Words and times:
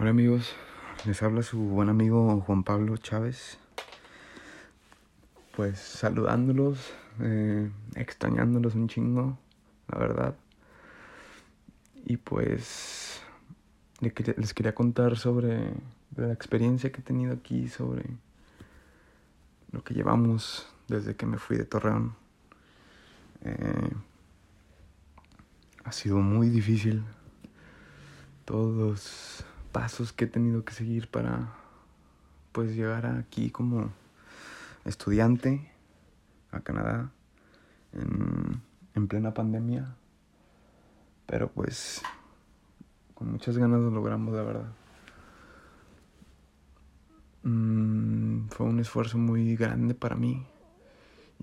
Hola 0.00 0.12
amigos, 0.12 0.54
les 1.04 1.22
habla 1.22 1.42
su 1.42 1.58
buen 1.58 1.90
amigo 1.90 2.40
Juan 2.46 2.64
Pablo 2.64 2.96
Chávez. 2.96 3.58
Pues 5.54 5.78
saludándolos, 5.78 6.94
eh, 7.20 7.70
extrañándolos 7.96 8.76
un 8.76 8.88
chingo, 8.88 9.36
la 9.92 9.98
verdad. 9.98 10.34
Y 12.06 12.16
pues 12.16 13.20
les 14.00 14.54
quería 14.54 14.74
contar 14.74 15.18
sobre 15.18 15.74
la 16.16 16.32
experiencia 16.32 16.90
que 16.90 17.02
he 17.02 17.04
tenido 17.04 17.34
aquí, 17.34 17.68
sobre 17.68 18.06
lo 19.70 19.84
que 19.84 19.92
llevamos 19.92 20.66
desde 20.88 21.14
que 21.14 21.26
me 21.26 21.36
fui 21.36 21.58
de 21.58 21.66
Torreón. 21.66 22.14
Eh, 23.42 23.90
ha 25.84 25.92
sido 25.92 26.16
muy 26.20 26.48
difícil. 26.48 27.04
Todos 28.46 29.44
pasos 29.72 30.12
que 30.12 30.24
he 30.24 30.28
tenido 30.28 30.64
que 30.64 30.72
seguir 30.72 31.08
para 31.08 31.54
pues 32.52 32.74
llegar 32.74 33.06
aquí 33.06 33.50
como 33.50 33.92
estudiante 34.84 35.70
a 36.50 36.60
Canadá 36.60 37.10
en, 37.92 38.60
en 38.94 39.08
plena 39.08 39.34
pandemia. 39.34 39.94
Pero 41.26 41.50
pues 41.50 42.02
con 43.14 43.30
muchas 43.32 43.56
ganas 43.56 43.80
lo 43.80 43.90
logramos, 43.90 44.34
la 44.34 44.42
verdad. 44.42 44.72
Mm, 47.42 48.48
fue 48.48 48.66
un 48.66 48.80
esfuerzo 48.80 49.18
muy 49.18 49.56
grande 49.56 49.94
para 49.94 50.16
mí. 50.16 50.46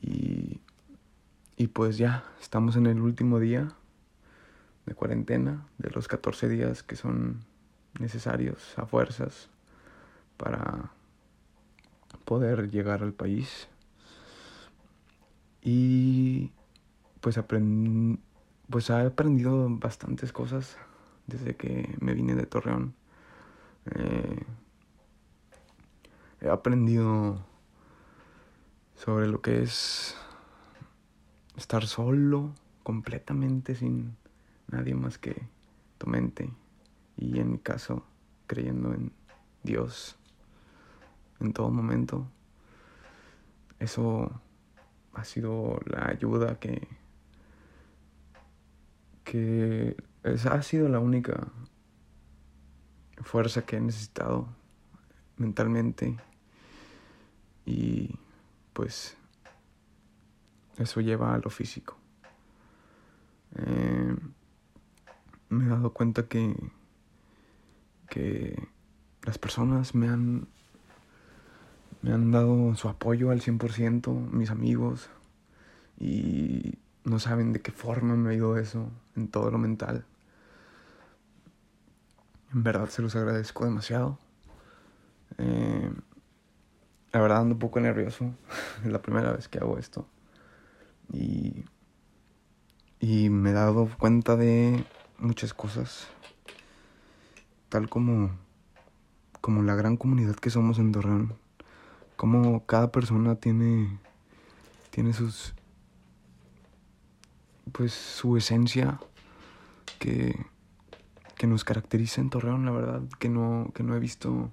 Y, 0.02 0.60
y 1.56 1.68
pues 1.68 1.98
ya, 1.98 2.24
estamos 2.42 2.76
en 2.76 2.86
el 2.86 3.02
último 3.02 3.40
día 3.40 3.70
de 4.86 4.94
cuarentena, 4.94 5.68
de 5.78 5.90
los 5.90 6.08
14 6.08 6.50
días 6.50 6.84
que 6.84 6.96
son 6.96 7.46
necesarios 8.00 8.78
a 8.78 8.86
fuerzas 8.86 9.50
para 10.38 10.92
poder 12.26 12.70
llegar 12.70 13.04
al 13.04 13.14
país. 13.14 13.68
Y 15.62 16.52
pues, 17.22 17.38
aprend 17.38 18.20
pues 18.70 18.90
he 18.90 18.94
aprendido 18.94 19.68
bastantes 19.70 20.34
cosas 20.34 20.78
desde 21.26 21.56
que 21.56 21.96
me 22.02 22.14
vine 22.14 22.36
de 22.36 22.46
Torreón. 22.46 22.94
Eh, 23.96 24.44
he 26.42 26.50
aprendido 26.50 27.46
sobre 28.96 29.28
lo 29.28 29.42
que 29.42 29.62
es 29.62 30.16
estar 31.56 31.88
solo, 31.88 32.52
completamente 32.84 33.74
sin 33.74 34.18
nadie 34.68 34.96
más 34.96 35.18
que 35.18 35.48
tu 35.98 36.08
mente 36.08 36.52
y 37.18 37.40
en 37.40 37.52
mi 37.52 37.58
caso 37.60 38.06
creyendo 38.46 38.94
en 38.94 39.12
Dios 39.64 40.18
en 41.40 41.54
todo 41.54 41.70
momento. 41.70 42.28
Eso 43.80 44.42
ha 45.14 45.24
sido 45.24 45.80
la 45.86 46.08
ayuda 46.08 46.60
que 46.60 46.88
que 49.24 49.98
ha 50.24 50.62
sido 50.62 50.88
la 50.88 51.00
única 51.00 51.52
fuerza 53.22 53.66
que 53.66 53.76
he 53.76 53.82
necesitado 53.82 54.48
mentalmente 55.36 56.16
y 57.66 58.18
pues 58.72 59.18
eso 60.78 61.02
lleva 61.02 61.34
a 61.34 61.40
lo 61.40 61.50
físico. 61.50 61.98
Eh, 63.56 64.16
me 65.50 65.66
he 65.66 65.68
dado 65.68 65.92
cuenta 65.92 66.28
que 66.28 66.56
las 69.24 69.38
personas 69.38 69.96
me 69.96 70.08
han, 70.08 70.48
me 72.02 72.14
han 72.14 72.32
dado 72.32 72.76
su 72.76 72.88
apoyo 72.88 73.32
al 73.32 73.42
100%, 73.42 74.32
mis 74.32 74.52
amigos, 74.52 75.10
y 76.00 76.78
no 77.04 77.20
saben 77.20 77.54
de 77.54 77.62
qué 77.62 77.72
forma 77.72 78.16
me 78.16 78.36
ido 78.36 78.58
eso 78.58 78.90
en 79.16 79.28
todo 79.28 79.52
lo 79.52 79.58
mental. 79.58 80.06
En 82.54 82.64
verdad 82.64 82.88
se 82.88 83.02
los 83.02 83.16
agradezco 83.16 83.66
demasiado. 83.66 84.18
Eh, 85.38 85.92
la 87.12 87.20
verdad 87.20 87.42
ando 87.42 87.56
un 87.56 87.60
poco 87.60 87.80
nervioso. 87.80 88.34
es 88.86 88.92
la 88.92 89.02
primera 89.02 89.32
vez 89.32 89.48
que 89.48 89.60
hago 89.60 89.78
esto. 89.78 90.08
Y, 91.12 91.66
y 93.00 93.30
me 93.30 93.50
he 93.50 93.54
dado 93.54 93.90
cuenta 93.98 94.36
de 94.36 94.86
muchas 95.18 95.54
cosas 95.54 96.08
tal 97.70 97.90
como, 97.90 98.32
como 99.42 99.62
la 99.64 99.76
gran 99.76 99.98
comunidad 99.98 100.36
que 100.36 100.50
somos 100.50 100.80
en 100.80 100.92
Torreón, 100.92 101.36
como 102.16 102.66
cada 102.66 102.92
persona 102.92 103.36
tiene, 103.36 104.00
tiene 104.90 105.14
sus, 105.14 105.54
pues 107.72 107.94
su 107.94 108.38
esencia 108.38 109.00
que, 110.00 110.46
que 111.38 111.48
nos 111.48 111.64
caracteriza 111.64 112.22
en 112.22 112.30
Torreón, 112.30 112.66
la 112.66 112.72
verdad, 112.72 113.02
que 113.20 113.30
no, 113.30 113.72
que 113.74 113.84
no 113.84 113.96
he 113.96 114.00
visto 114.00 114.52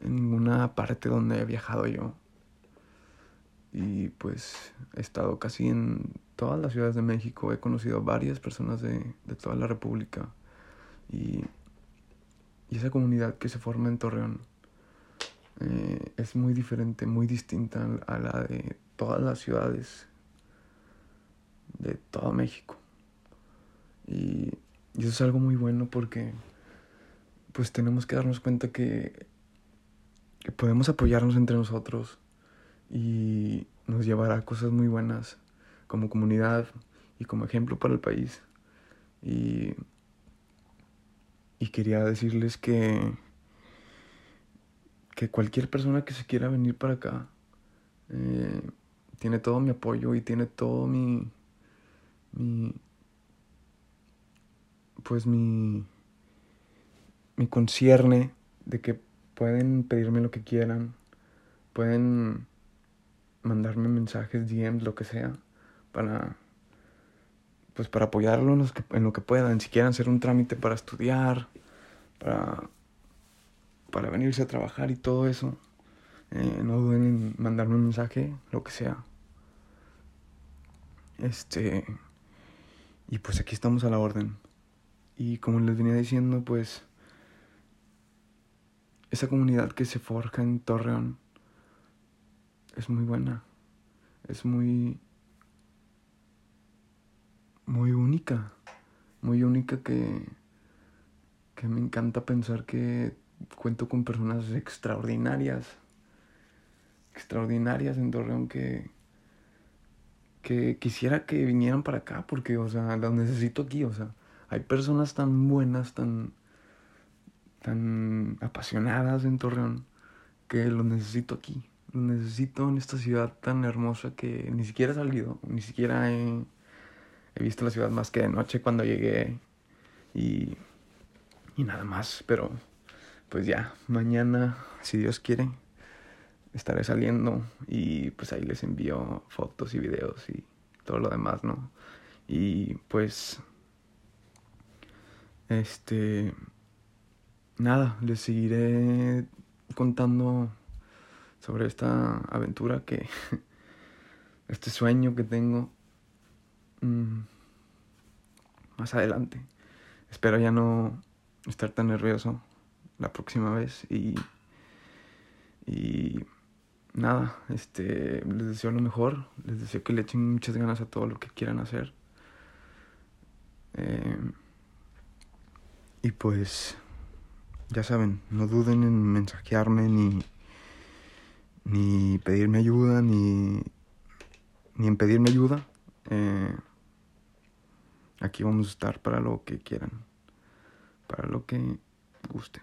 en 0.00 0.16
ninguna 0.16 0.74
parte 0.74 1.08
donde 1.08 1.40
he 1.40 1.44
viajado 1.44 1.86
yo. 1.86 2.14
Y 3.72 4.10
pues 4.10 4.72
he 4.94 5.00
estado 5.00 5.38
casi 5.40 5.68
en 5.68 6.12
todas 6.36 6.60
las 6.60 6.72
ciudades 6.72 6.94
de 6.94 7.02
México, 7.02 7.52
he 7.52 7.58
conocido 7.58 7.98
a 7.98 8.00
varias 8.00 8.38
personas 8.38 8.80
de, 8.80 9.14
de 9.24 9.34
toda 9.34 9.56
la 9.56 9.66
República. 9.66 10.28
Y 11.10 11.44
y 12.74 12.76
esa 12.76 12.90
comunidad 12.90 13.38
que 13.38 13.48
se 13.48 13.60
forma 13.60 13.88
en 13.88 13.98
Torreón 13.98 14.40
eh, 15.60 16.12
es 16.16 16.34
muy 16.34 16.54
diferente, 16.54 17.06
muy 17.06 17.28
distinta 17.28 17.86
a 18.08 18.18
la 18.18 18.42
de 18.48 18.74
todas 18.96 19.22
las 19.22 19.38
ciudades 19.38 20.08
de 21.78 21.94
todo 22.10 22.32
México. 22.32 22.76
Y, 24.08 24.58
eso 24.98 25.08
es 25.08 25.20
algo 25.20 25.38
muy 25.38 25.54
bueno 25.54 25.86
porque 25.86 26.34
pues 27.52 27.70
tenemos 27.70 28.06
que 28.06 28.16
darnos 28.16 28.40
cuenta 28.40 28.68
que, 28.68 29.26
que 30.40 30.50
podemos 30.50 30.88
apoyarnos 30.88 31.36
entre 31.36 31.56
nosotros 31.56 32.18
y 32.90 33.68
nos 33.86 34.04
llevará 34.04 34.36
a 34.36 34.44
cosas 34.44 34.72
muy 34.72 34.88
buenas 34.88 35.36
como 35.86 36.08
comunidad 36.08 36.66
y 37.20 37.24
como 37.24 37.44
ejemplo 37.44 37.78
para 37.78 37.94
el 37.94 38.00
país. 38.00 38.42
Y 39.22 39.74
y 41.64 41.68
quería 41.68 42.04
decirles 42.04 42.58
que, 42.58 43.14
que 45.14 45.30
cualquier 45.30 45.70
persona 45.70 46.04
que 46.04 46.12
se 46.12 46.26
quiera 46.26 46.48
venir 46.48 46.76
para 46.76 46.94
acá 46.94 47.26
eh, 48.10 48.60
tiene 49.18 49.38
todo 49.38 49.60
mi 49.60 49.70
apoyo 49.70 50.14
y 50.14 50.20
tiene 50.20 50.44
todo 50.44 50.86
mi, 50.86 51.26
mi 52.32 52.74
pues 55.02 55.26
mi, 55.26 55.86
mi 57.36 57.46
concierne 57.46 58.32
de 58.66 58.82
que 58.82 59.00
pueden 59.34 59.84
pedirme 59.84 60.20
lo 60.20 60.30
que 60.30 60.42
quieran, 60.42 60.94
pueden 61.72 62.46
mandarme 63.42 63.88
mensajes, 63.88 64.50
DMs, 64.50 64.82
lo 64.82 64.94
que 64.94 65.04
sea, 65.04 65.32
para 65.92 66.36
pues 67.74 67.88
para 67.88 68.06
apoyarlo 68.06 68.54
en, 68.54 68.66
en, 68.90 69.02
lo 69.02 69.12
que 69.12 69.20
puedan, 69.20 69.60
si 69.60 69.68
quieren 69.68 69.90
hacer 69.90 70.08
un 70.08 70.20
trámite 70.20 70.56
para 70.56 70.74
estudiar, 70.74 71.48
para, 72.18 72.70
para 73.90 74.10
venirse 74.10 74.42
a 74.42 74.46
trabajar 74.46 74.90
y 74.90 74.96
todo 74.96 75.26
eso, 75.28 75.56
eh, 76.30 76.60
no 76.64 76.78
duden 76.78 77.04
en 77.04 77.34
mandarme 77.38 77.74
un 77.74 77.84
mensaje, 77.84 78.34
lo 78.50 78.62
que 78.62 78.70
sea. 78.70 79.04
Este, 81.18 81.84
y 83.08 83.18
pues 83.18 83.40
aquí 83.40 83.54
estamos 83.54 83.84
a 83.84 83.90
la 83.90 83.98
orden. 83.98 84.36
Y 85.16 85.38
como 85.38 85.60
les 85.60 85.76
venía 85.76 85.94
diciendo, 85.94 86.44
pues 86.44 86.82
esa 89.10 89.28
comunidad 89.28 89.72
que 89.72 89.84
se 89.84 90.00
forja 90.00 90.42
en 90.42 90.58
Torreón 90.58 91.18
es 92.76 92.88
muy 92.88 93.04
buena, 93.04 93.44
es 94.26 94.44
muy 94.44 94.98
muy 97.74 97.90
única, 97.90 98.52
muy 99.20 99.42
única 99.42 99.82
que, 99.82 100.24
que 101.56 101.66
me 101.66 101.80
encanta 101.80 102.24
pensar 102.24 102.64
que 102.64 103.16
cuento 103.56 103.88
con 103.88 104.04
personas 104.04 104.48
extraordinarias, 104.52 105.66
extraordinarias 107.14 107.98
en 107.98 108.12
Torreón 108.12 108.46
que, 108.46 108.90
que 110.42 110.78
quisiera 110.78 111.26
que 111.26 111.44
vinieran 111.44 111.82
para 111.82 111.98
acá 111.98 112.24
porque, 112.28 112.58
o 112.58 112.68
sea, 112.68 112.96
las 112.96 113.12
necesito 113.12 113.62
aquí, 113.62 113.82
o 113.82 113.92
sea, 113.92 114.14
hay 114.48 114.60
personas 114.60 115.14
tan 115.14 115.48
buenas, 115.48 115.94
tan, 115.94 116.32
tan 117.60 118.38
apasionadas 118.40 119.24
en 119.24 119.38
Torreón 119.38 119.84
que 120.46 120.66
lo 120.66 120.84
necesito 120.84 121.34
aquí, 121.34 121.64
necesito 121.92 122.68
en 122.68 122.78
esta 122.78 122.98
ciudad 122.98 123.32
tan 123.40 123.64
hermosa 123.64 124.14
que 124.14 124.48
ni 124.54 124.64
siquiera 124.64 124.92
he 124.92 124.94
salido, 124.94 125.40
ni 125.42 125.60
siquiera 125.60 126.12
he 126.12 126.44
He 127.36 127.42
visto 127.42 127.64
la 127.64 127.70
ciudad 127.70 127.90
más 127.90 128.10
que 128.10 128.22
de 128.22 128.28
noche 128.28 128.60
cuando 128.60 128.84
llegué 128.84 129.38
y, 130.14 130.56
y 131.56 131.64
nada 131.64 131.84
más, 131.84 132.22
pero 132.26 132.50
pues 133.28 133.46
ya, 133.46 133.74
mañana, 133.88 134.56
si 134.82 134.98
Dios 134.98 135.18
quiere, 135.18 135.48
estaré 136.52 136.84
saliendo 136.84 137.44
y 137.66 138.10
pues 138.12 138.32
ahí 138.32 138.42
les 138.42 138.62
envío 138.62 139.24
fotos 139.28 139.74
y 139.74 139.80
videos 139.80 140.28
y 140.30 140.44
todo 140.84 140.98
lo 140.98 141.08
demás, 141.08 141.42
¿no? 141.42 141.70
Y 142.28 142.74
pues, 142.88 143.40
este, 145.48 146.32
nada, 147.58 147.98
les 148.00 148.20
seguiré 148.20 149.26
contando 149.74 150.50
sobre 151.40 151.66
esta 151.66 152.18
aventura 152.30 152.82
que, 152.86 153.08
este 154.48 154.70
sueño 154.70 155.14
que 155.14 155.24
tengo 155.24 155.70
mm, 156.84 157.26
más 158.78 158.94
adelante. 158.94 159.40
Espero 160.10 160.38
ya 160.38 160.50
no 160.50 161.02
estar 161.46 161.70
tan 161.70 161.88
nervioso 161.88 162.40
la 162.98 163.12
próxima 163.12 163.54
vez 163.54 163.86
y, 163.90 164.14
y 165.66 166.24
nada, 166.94 167.36
este, 167.48 168.24
les 168.24 168.46
deseo 168.46 168.70
lo 168.70 168.80
mejor, 168.80 169.26
les 169.44 169.60
deseo 169.60 169.82
que 169.82 169.92
le 169.92 170.02
echen 170.02 170.32
muchas 170.32 170.56
ganas 170.56 170.80
a 170.80 170.86
todo 170.86 171.06
lo 171.06 171.18
que 171.18 171.28
quieran 171.28 171.58
hacer. 171.58 171.92
Eh, 173.74 174.18
y 176.02 176.12
pues, 176.12 176.76
ya 177.70 177.82
saben, 177.82 178.20
no 178.30 178.46
duden 178.46 178.82
en 178.84 179.02
mensajearme 179.02 179.88
ni, 179.88 180.22
ni 181.64 182.18
pedirme 182.18 182.58
ayuda, 182.58 183.02
ni, 183.02 183.62
ni 184.76 184.86
en 184.86 184.96
pedirme 184.96 185.30
ayuda. 185.30 185.66
Eh, 186.10 186.54
aquí 188.24 188.42
vamos 188.42 188.68
a 188.68 188.70
estar 188.70 189.00
para 189.00 189.20
lo 189.20 189.44
que 189.44 189.58
quieran, 189.58 189.90
para 191.06 191.28
lo 191.28 191.44
que 191.46 191.78
gusten. 192.30 192.62